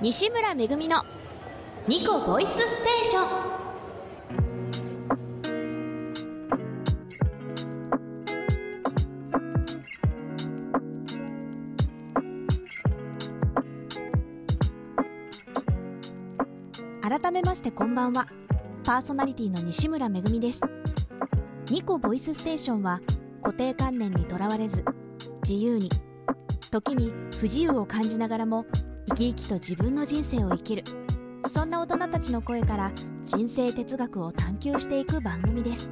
[0.00, 1.02] 西村めぐみの
[1.88, 3.48] ニコボイスステーション。
[17.20, 18.28] 改めましてこんばんは。
[18.84, 20.60] パーソナリティの西村めぐみです。
[21.70, 23.00] ニコボイスステーションは
[23.42, 24.84] 固定観念にとらわれず
[25.42, 25.90] 自由に
[26.70, 28.64] 時に不自由を感じながらも
[29.08, 30.84] 生き生きと自分の人生を生きる。
[31.50, 32.92] そんな大人たちの声から
[33.24, 35.90] 人生哲学を探求していく番組です。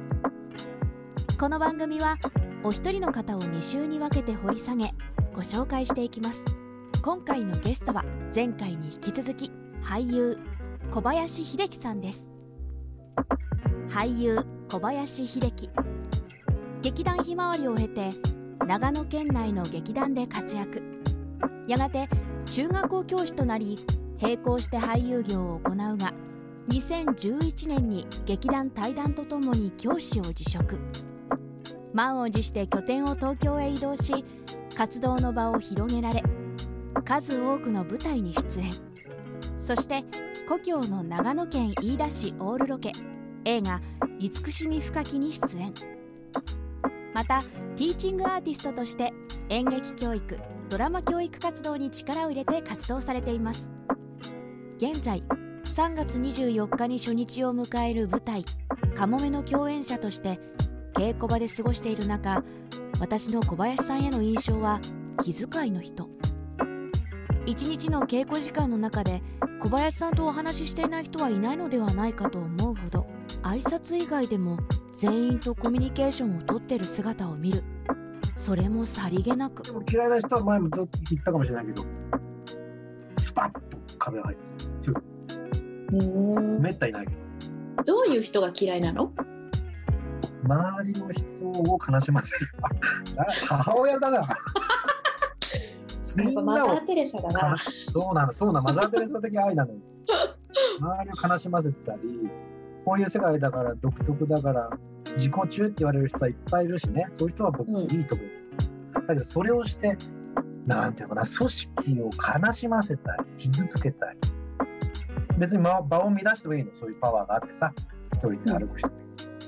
[1.39, 2.17] この番組は
[2.63, 4.91] お一人の方を2週に分けて掘り下げ
[5.33, 6.43] ご紹介していきます。
[7.01, 10.37] 今回のゲストは前回に引き続き俳優
[10.91, 12.31] 小林秀樹さんです。
[13.89, 15.69] 俳優小林秀樹。
[16.83, 18.11] 劇団ひまわりを経て
[18.67, 20.83] 長野県内の劇団で活躍。
[21.67, 22.07] やがて
[22.49, 23.77] 中学校教師となり
[24.21, 26.13] 並行して俳優業を行うが
[26.69, 30.79] 2011年に劇団対談とともに教師を辞職。
[31.93, 34.25] 満を持して拠点を東京へ移動し
[34.75, 36.23] 活動の場を広げられ
[37.05, 38.71] 数多くの舞台に出演。
[39.59, 40.03] そして
[40.47, 42.91] 故郷の長野県飯田市オールロケ
[43.45, 43.81] 映画
[44.19, 45.73] 「慈しみ深き」に出演。
[47.13, 47.41] また
[47.75, 49.13] ティーチングアーティストとして
[49.49, 50.37] 演劇教育
[50.69, 53.71] ドラマ教育活動に力を入れて活動されています。
[54.77, 55.23] 現在
[55.63, 58.43] 3月24日に初日を迎える舞台
[58.95, 60.39] 「かもめ」の共演者として
[60.93, 62.43] 稽古場で過ごしている中
[62.99, 64.79] 私の小林さんへの印象は
[65.23, 66.09] 気遣いの人。
[67.45, 69.21] 一日の稽古時間の中で
[69.61, 73.07] 小林さんとお話ししていない人はいないのではないかと思うほど
[73.41, 74.57] 挨拶以外でも
[74.93, 77.63] 全員とコミュニケーションをとってる姿を見る。
[78.37, 79.63] それもさりげなく。
[79.91, 80.87] 嫌いな人は前も言っ
[81.25, 81.83] たかもしれないけど
[83.17, 85.01] スパッと壁が入ってすぐ
[86.61, 87.83] めったにないけど。
[87.83, 89.11] どういう人が嫌いなの？
[90.43, 91.25] 周りの人
[91.71, 92.47] を悲しませる。
[93.47, 94.37] 母親だな。
[96.17, 97.57] みんなマザー・テレサだな。
[97.57, 98.61] そうなのそうなの。
[98.61, 99.73] マザー・テレサ的愛なの。
[100.79, 102.29] 周りを悲しませたり
[102.85, 104.69] こういう世界だから独特だから
[105.17, 107.07] 自己中って言われる人はいっぱいいるしね。
[107.17, 108.36] そういう人は僕いいと思う、うん、
[109.07, 109.97] だけどそれをして
[110.65, 112.09] なんていうのかな組織を
[112.45, 114.19] 悲しませたり傷つけたり。
[115.37, 116.71] 別に場を乱してもいいの。
[116.79, 117.71] そういうパワーがあってさ
[118.13, 118.87] 一人で歩く人。
[118.89, 118.99] もい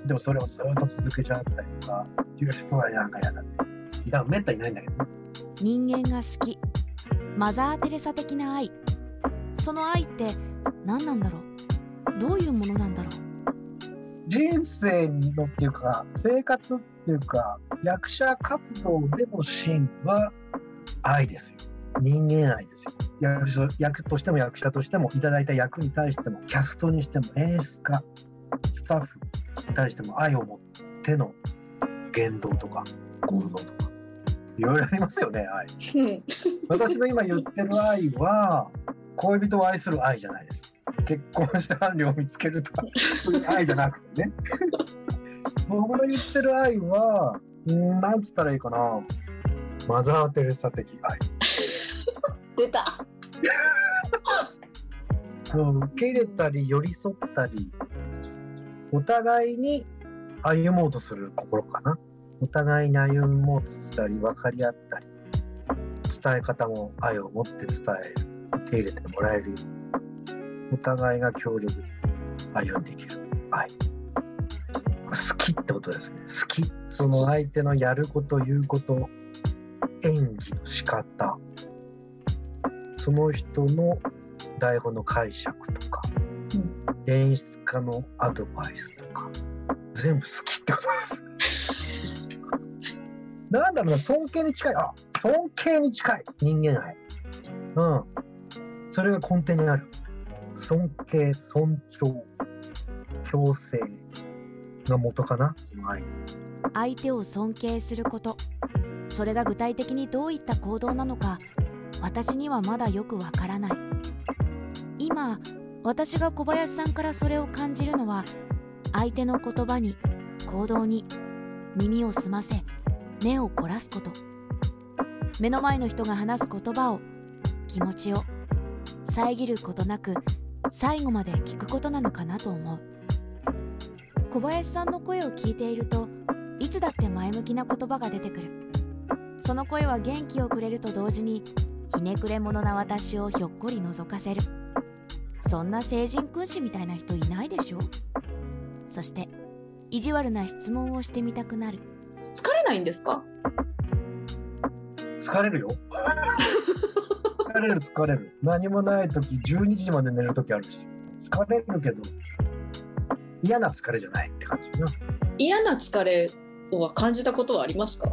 [0.01, 2.05] る、でもそれをずっと続けちゃったりとか
[2.39, 3.49] いう人はなんか嫌だね。
[3.57, 4.93] だからめったにないんだけど
[5.61, 6.57] 人間が好き。
[7.37, 8.71] マザー・テレサ的な愛。
[9.59, 10.27] その愛って
[10.85, 12.19] 何なんだろう。
[12.19, 13.28] どういうものなんだろう。
[14.29, 20.31] 人生のっていうか生活っていうか役者活動での芯は
[21.01, 21.57] 愛ですよ。
[21.99, 22.77] 人間愛で
[23.47, 23.67] すよ。
[23.67, 28.03] 役役としても役者としてもいただいた役に対してもキャストにしても演出家
[28.71, 29.19] スタッフ
[29.67, 30.59] に対しても愛を持っ
[31.01, 31.33] ての
[32.13, 32.83] 言動とか
[33.25, 33.89] 行動とか。
[34.59, 35.67] いろいろありますよね愛。
[36.69, 38.69] 私の今言ってる愛は
[39.15, 40.58] 恋人を愛する愛じゃないです
[41.09, 42.83] 結婚した伴侶を見つけるとか。
[43.23, 44.31] そういう愛じゃなくてね。
[45.67, 49.01] 僕の言ってる愛はんなんつったらいいかな。
[49.87, 51.17] マザー・テレサ的愛。
[52.55, 52.85] 出た。
[55.45, 57.71] 受け入れたり寄り添ったり
[58.91, 59.83] お互いに
[60.43, 61.97] 歩もうとする心かな。
[62.39, 65.07] お互いに歩もうとしたり分かり合ったり
[66.23, 68.27] 伝え方も愛を持って伝える
[68.65, 69.78] 受け入れてもらえるように
[70.71, 71.83] お互いが協力で
[72.53, 73.21] 歩んでいける。
[73.51, 76.19] 愛好きってことですね。
[76.27, 76.71] 好き。
[76.89, 79.09] その相手のやること言うこと
[80.03, 81.37] 演技の仕方。
[82.97, 83.97] その人の
[84.59, 86.01] 台本の解釈とか、
[86.53, 89.29] うん、演出家のアドバイスとか。
[89.95, 90.87] 全部好きってこと
[91.37, 92.39] です。
[93.49, 94.75] なんだろうな尊敬に近い。
[94.75, 96.25] あ尊敬に近い。
[96.39, 96.97] 人間愛。
[97.75, 98.03] うん。
[98.91, 99.87] それが根底にある
[100.59, 102.23] 尊敬、尊重、
[103.23, 103.79] 強制
[104.87, 106.03] が元かな、その愛。
[106.73, 108.37] 相手を尊敬すること、
[109.09, 111.39] それが具体的にどういった行動なのか、
[112.01, 113.71] 私にはまだよくわからない。
[114.99, 115.39] 今、
[115.83, 118.23] 私が小林さんからそれを感じるのは、
[118.91, 119.95] 相手の言葉に、
[120.51, 121.05] 行動に、
[121.77, 122.63] 耳を澄ませ、
[123.23, 124.11] 目を凝らすこと。
[125.39, 126.99] 目の前の人が話す言葉を、
[127.67, 128.23] 気持ちを、
[129.09, 130.13] 遮ることなく
[130.71, 132.79] 最後まで聞くことなのかなと思う。
[134.31, 136.07] 小林さんの声を聞いていると
[136.59, 138.51] いつだって前向きな言葉が出てくる。
[139.39, 141.43] その声は元気をくれると同時に
[141.95, 144.41] ひねくれ者な私をひょっこり覗かせる。
[145.47, 147.79] そんな聖人君子みたいな人いないでしょ
[148.89, 149.27] そして
[149.89, 151.79] 意地悪な質問をしてみたくなる。
[152.35, 153.23] 疲れないんですか？
[155.21, 155.69] 疲れるよ
[157.59, 158.37] 疲れる疲れる。
[158.41, 160.87] 何もない時12時まで寝る時あるし。
[161.21, 162.01] 疲れるけど
[163.43, 164.57] 嫌な疲れじゃないって感
[165.37, 166.29] じ嫌な疲れ
[166.71, 168.11] は感じたことはありますか？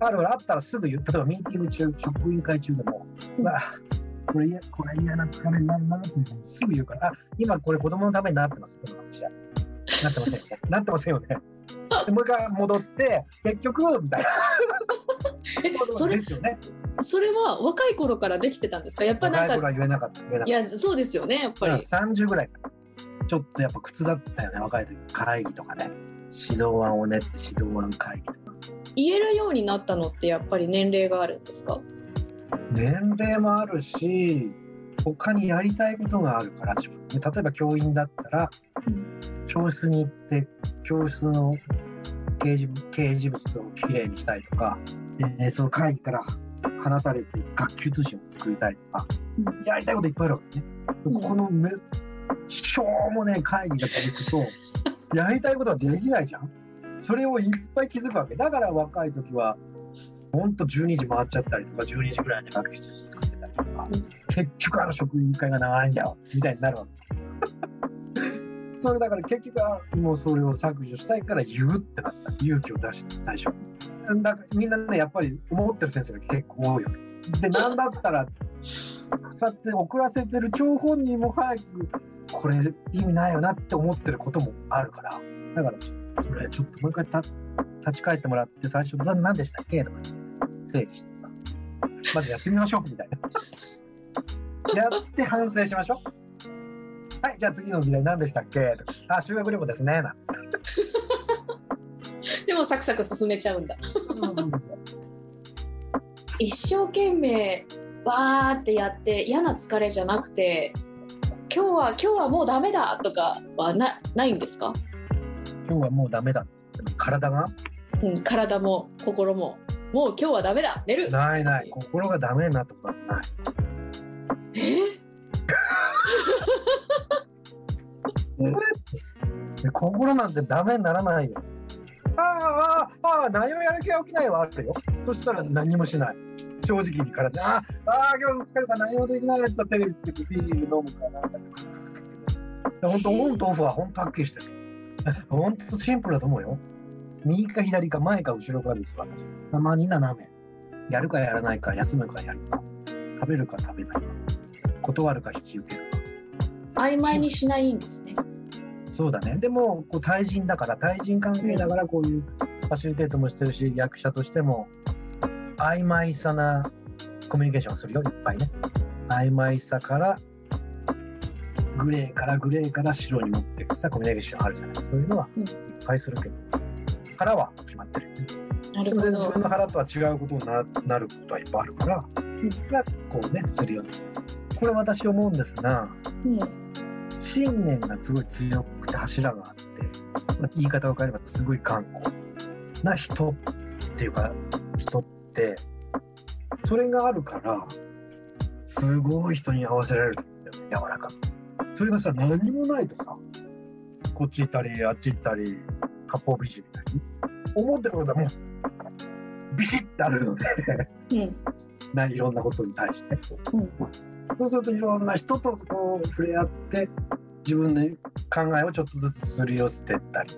[0.00, 0.98] あるあったらすぐ言う。
[1.00, 3.06] 例えばミーティング中職員会中でも、
[3.38, 3.60] うわ
[4.32, 6.08] これ嫌これ嫌な疲れになるなって
[6.44, 7.08] すぐ言うから。
[7.08, 8.76] あ今これ子供のためになってます。
[8.76, 9.30] この話は。
[10.02, 10.56] なってませんよね。
[10.70, 11.26] なってませんよね。
[12.06, 14.28] でもう一回戻って結局みたいな。
[15.64, 16.58] えそれ ですよね
[17.00, 19.04] それは若い頃からできてたんですか？
[19.04, 20.22] やっぱなんか若い頃は言えなかった。
[20.22, 20.50] 言えなかった。
[20.50, 21.74] いやそうですよねやっぱり。
[21.84, 22.50] 30ぐらい
[23.26, 25.90] ちょっとやっぱ苦痛だったよね若い時会議とかね。
[26.32, 28.38] 指導案を練って指導案会議とか。
[28.96, 31.80] 言えるようになったのってやっぱり年齢があるんですか？
[32.72, 34.50] 年齢もあるし
[35.04, 37.18] 他にやりたいことがあるから自分で。
[37.18, 38.50] 例えば教員だったら
[39.46, 40.46] 教室に行って
[40.82, 41.54] 教室の
[42.38, 44.78] 掲示掲示物をきれいにしたいとか、
[45.40, 46.24] えーその会議から
[46.82, 49.06] 放たれて学級通信を作りたいとか、
[49.66, 50.64] やりたいこといっぱいあるわけね。
[51.04, 51.70] うんこのめ
[52.48, 56.50] しょうもねえ会議が続くと やりたいことはできないじゃん。
[57.00, 58.36] それをいっぱい気づくわけ。
[58.36, 59.56] だから若い時は
[60.32, 66.98] ほんと12時回っちゃったりとか12時ぐらいに学級通信作ってたりとか、うん結局あの職員会が長いんだよみたいになるわけ。
[68.80, 73.52] それだから結局はもうそれを削除したいから言うってなった勇気を出して最初
[74.14, 76.90] だからみんなねやっぱり思ってる先生が結構多いよ
[77.40, 78.26] でなんだったら
[78.62, 79.04] そう
[79.40, 81.62] やって遅らせてる張本人も早く
[82.32, 82.56] これ
[82.92, 85.10] 意味ないよなって思ってることもあるから。
[85.54, 87.32] だからそれちょっともう一回た立
[87.92, 89.84] ち返ってもらって最初何でしたっけ？
[89.84, 89.96] とか
[90.72, 91.28] 整理してさ
[92.14, 93.18] まずやってみましょうみたいな。
[94.74, 96.08] やって反省しましょう。
[97.22, 98.76] はい、じゃあ次の議題何でしたっけ？
[98.76, 100.02] とかあ、修学旅行ですね。
[100.02, 100.16] なん
[100.50, 100.60] つっ
[102.44, 102.46] て。
[102.46, 103.76] でもサクサク進めちゃうんだ。
[106.38, 107.66] 一生懸命
[108.04, 110.72] わーってやって嫌な疲れじゃなくて
[111.54, 114.72] 今日は今日はもうダメだとかはなないんですか、
[115.68, 116.46] 今日はもうダメだ。
[116.96, 117.46] 体が？
[118.02, 119.58] うん、体も心も。
[119.92, 120.84] もう今日はダメだ。
[120.86, 121.10] 寝る。
[121.10, 121.70] ないない。
[121.70, 123.22] 心がダメになとはない。
[124.54, 124.98] え？
[129.62, 131.42] で心なんてダメにならないよ。
[133.08, 134.74] ああ、ああ、ああ、何もやる気が起きないはあるよ。
[135.06, 136.16] そしたら何もしない。
[136.66, 141.38] 正直に体ああ、ああ、今日も疲れた、何もできないやつはテレビつけてビール飲むかなんか
[142.82, 144.52] 本当、オンとオフは本当はっきりしてる。
[145.30, 146.58] 本当シンプルだと思うよ。
[147.24, 149.24] 右か左か前か後ろかです、私。
[149.50, 150.28] たまに斜め。
[150.90, 152.62] やるかやらないか、休むかやるか。
[153.20, 154.02] 食べるか食べないか。
[154.82, 155.90] 断るか引き受ける
[156.74, 156.82] か。
[156.82, 158.14] 曖昧にしないんですね
[158.92, 159.36] そうだね。
[159.36, 162.24] でも、こう対人だから、対人関係だから、こういう
[162.68, 164.68] ファシリテートもしてるし、役者としても、
[165.56, 166.70] 曖昧さな
[167.30, 168.50] コミュニケーションをするよ、いっぱいね。
[169.08, 170.18] 曖昧さから、
[171.78, 174.76] グレーからグレーから白に持っていくさ、コミュニケーションあるじゃない。
[174.76, 175.48] そういうのはうんいっ
[175.86, 176.34] ぱいするけど、
[177.16, 178.26] 腹は決まってるよね。
[178.74, 184.06] なるほでも全然自ど分の腹とは違うことにななることはいっぱいあるから、がこうね、すり寄せる。
[184.60, 185.88] これ私思うんですが、
[186.26, 186.38] うん
[187.20, 189.62] 信念がすごい強くて柱があって、
[190.40, 192.17] まあ言い方を変えればすごい頑固
[192.82, 193.34] な人っ
[193.96, 194.32] ていうか
[194.76, 195.04] 人っ
[195.34, 195.56] て
[196.64, 197.66] それがあるから
[198.66, 201.14] すごい人に合わせられると思うんだよね柔らかく。
[201.74, 203.16] それがさ何もないとさ
[204.14, 205.58] こっち行ったりあっち行ったり
[206.08, 207.00] 八方美人みたいに
[207.54, 210.44] 思ってることはもうビシッてあるので
[211.12, 211.36] うん。
[211.94, 213.14] ないろんなことに対して。
[213.52, 213.70] うん。
[214.38, 216.88] そうするといろんな人とこう触れ合って
[217.46, 217.82] 自分の
[218.30, 220.34] 考えをちょっとずつすり寄せていったり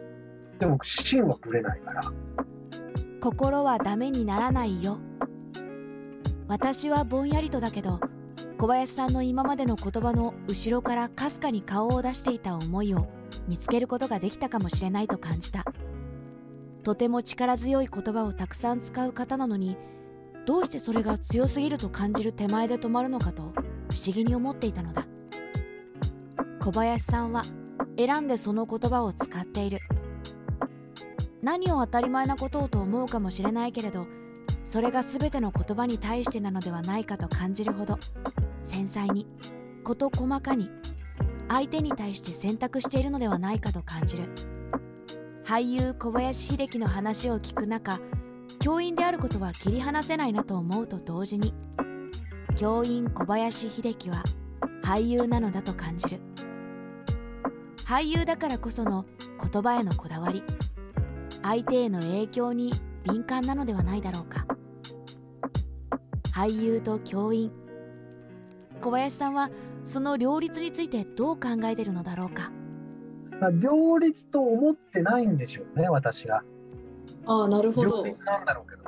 [0.60, 2.02] でも芯はぶれないから。
[3.20, 4.98] 心はダメにならないよ。
[6.48, 8.00] 私はぼんやりとだけど
[8.58, 13.06] 小林さんの今までの言葉の後ろからかすかに顔を出していた思いを
[13.48, 15.64] 見つけることができたかもしれないと感じた。
[16.82, 19.76] とても力強い言葉をたくさん使う方なのに
[20.46, 23.46] どうしてそれが強すぎると感じる手前で止まるのかと不
[23.96, 25.06] 思議に思っていたのだ。
[26.60, 27.44] 小林さんは
[27.96, 29.78] 選んでその言葉を使っている。
[31.42, 34.06] 何を当たり前なことをと思うかもしれないけれど
[34.64, 37.98] それが全ての言葉に対してなのではないかと感じるほど
[38.64, 39.26] 繊細に
[39.82, 40.70] 事細かに
[41.48, 44.24] 相手に対して選択しているのではないかと感じる。
[45.44, 47.98] 俳優小林秀樹の話を聞く中
[48.60, 51.52] 教員であることは切り離せないなと思うと同時に
[52.54, 54.22] 教員小林秀樹は
[54.84, 56.20] 俳優なのだと感じる。
[57.84, 59.04] 俳優だからこその
[59.42, 60.44] 言葉へのこだわり
[61.42, 62.72] 相手への影響に
[63.04, 64.46] 敏感なのではないだろうか。
[66.32, 67.50] 俳優と教員。
[68.80, 69.50] 小林さんは
[69.84, 72.50] その両立についてどう考えてるのだろうか。
[73.40, 76.42] まあ両立と思ってないんでしょうね私が。
[77.26, 78.04] ああなるほ両ど。
[78.04, 78.80] 立なんだろうけど。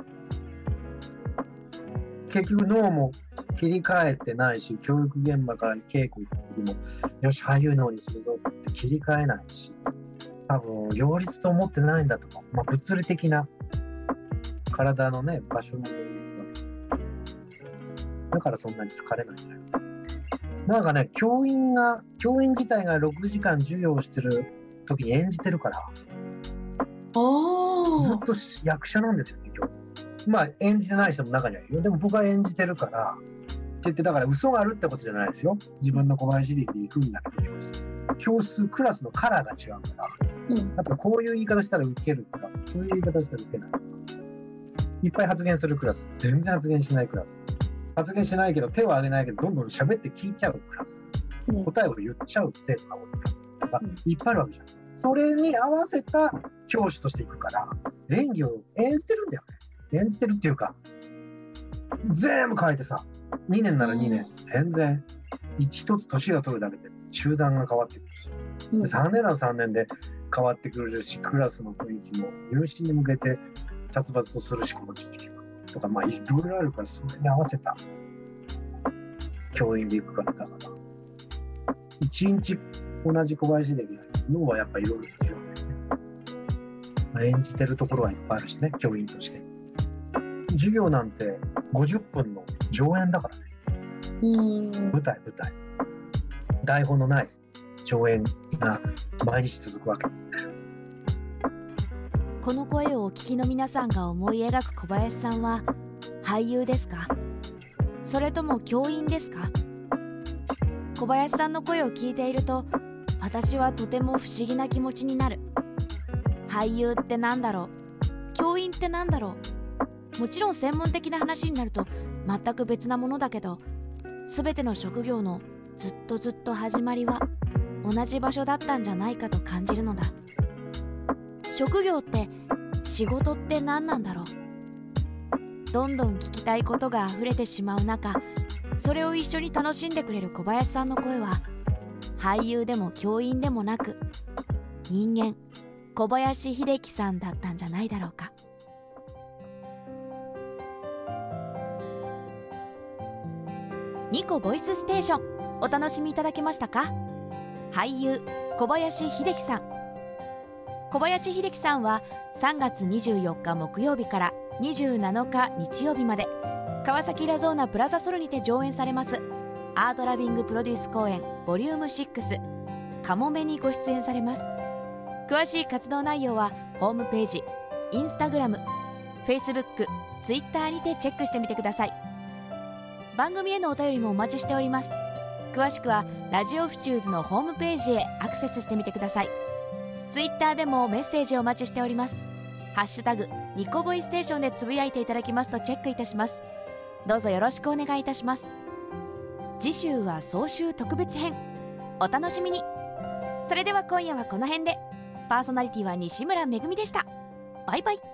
[2.30, 3.12] 結局脳も
[3.58, 6.80] 切り替えてないし教育現場から稽古行った時も
[7.20, 9.71] よし俳優脳にするぞって切り替えないし
[10.56, 13.48] 多分両立と思ってないんだとか、まあ、物理的な
[14.70, 16.42] 体のね場所の両立だ
[18.32, 19.60] だからそんなに疲れないんだよ
[20.66, 24.46] なんかね教員が教員自体が6時間授業をしてる
[24.86, 28.18] 時に演じてるからあずあっ。
[28.26, 30.28] と役者なんですよね、今日。
[30.28, 31.82] まあ、演じてない人も中にはいるよ。
[31.82, 33.24] でも僕は演じてるから、って
[33.84, 35.58] 言って、だから嘘があるってことじゃないですよ。
[35.80, 37.84] 自分の小林力で行くんだけど、教室。
[38.18, 40.08] 教室、クラスのカラーが違うから、
[40.48, 40.74] うん。
[40.76, 43.70] あとこういう言い方したら受けるクラス、そういう言い方したら受けない。
[45.02, 47.38] いっぱい発言するクラス、全然発言しないクラス。
[47.96, 51.02] 発言しないけど、手を挙げないけど、どんどん喋って聞いちゃうクラス。
[51.48, 54.66] うん答えを言っちゃう生徒が多いクラスがうんいっぱいあるわけじゃん。
[55.02, 56.32] それに合わせた
[56.68, 57.68] 教師としていくから、
[58.10, 59.42] 演技を演じてるんだよ
[59.92, 59.98] ね。
[59.98, 60.74] 演じてるっていうか、
[62.10, 63.04] 全部変えてさ、
[63.50, 65.04] 2年なら2年、全然、
[65.58, 68.30] 一つ年が取るだけで集団が変わってくるし、
[68.72, 69.86] うん3年なら3年で
[70.34, 73.38] 変わってくるし、クラスの雰囲気も入試に向けて
[73.90, 75.30] 殺伐とするし、この時期。
[75.72, 77.74] とか、まあ、いろいろあるから、それに合わせた
[79.54, 80.58] 教員でいくから、だから。
[82.00, 82.58] 一日
[83.04, 83.86] 同じ小林で
[84.30, 85.72] 脳はやっぱいろいろ違うんだよね。
[87.12, 89.42] まあ演じてるところはいっぱいあるしね、教員として。
[90.52, 91.38] 授業なんて
[91.72, 93.42] 50分の上演だからね。
[94.92, 95.52] 舞台、舞台。
[96.64, 97.30] 台本のない
[97.84, 98.24] 上演
[98.58, 98.80] が
[99.24, 100.06] 毎日続くわけ。
[102.42, 105.62] この声をお聞きの皆さんが思い描く小林さんは
[106.24, 107.06] 俳優ですか？
[108.04, 109.48] それとも教員ですか？
[110.98, 112.66] 小林さんの声を聞いていると
[113.20, 115.38] 私はとても不思議な気持ちになる。
[116.48, 117.68] 俳優ってなんだろ
[118.02, 118.32] う？
[118.34, 119.36] 教員ってなんだろ
[120.18, 120.20] う？
[120.20, 121.86] もちろん専門的な話になると
[122.26, 123.60] 全く別なものだけど
[124.26, 125.40] 全ての職業の
[125.78, 127.20] ずっとずっと始まりは
[127.88, 130.02] 同じ場所だったんじゃないかと感じるのだ。
[131.54, 132.28] 職業って
[132.84, 134.24] 仕事って何なんだろう？
[135.72, 138.20] どんどん聞きたいことが溢れてしまう中
[138.84, 141.32] それを一緒に楽しんでくれる小林さんの声は
[142.18, 143.96] 俳優でも教員でもなく
[144.90, 145.36] 人間
[145.94, 148.32] 小林秀樹さんだったんじゃないだろうか。
[154.10, 156.92] ニコボイスステーションお楽しみいただけましたか？
[157.72, 158.20] 俳優
[158.58, 159.71] 小林秀樹さん。
[160.92, 162.02] 小林秀樹さんは
[162.36, 166.26] 3月24日木曜日から27日日曜日まで
[166.84, 169.20] 川崎ラゾーナプラザソルにて上演されます
[169.74, 174.42] アートラビングプロデュース公演ボリューム6カモメにご出演されます。
[175.28, 177.42] 詳しい活動内容はホームページ
[177.90, 178.60] インスタグラム
[179.26, 179.86] Facebook、
[180.26, 181.92] Twitter にてチェックしてみてください。
[183.16, 184.90] 番組へのお便りもお待ちしております。
[185.52, 189.41] 詳しくはラジオフチューズのホームページへアクセスしてみてください。
[190.12, 192.14] ツイッターでもメッセージをお待ちしております。
[192.74, 196.38] ハッシュタグニコボイステーションでつぶやいていただきますとチェックいたします。
[197.06, 198.44] どうぞよろしくお願いいたします。
[199.58, 201.34] 次週は総集特別編。
[201.98, 202.62] お楽しみに。
[203.48, 204.78] それでは今夜はこの辺で。
[205.30, 207.06] パーソナリティは西村めぐみでした。
[207.66, 208.11] バイバイ。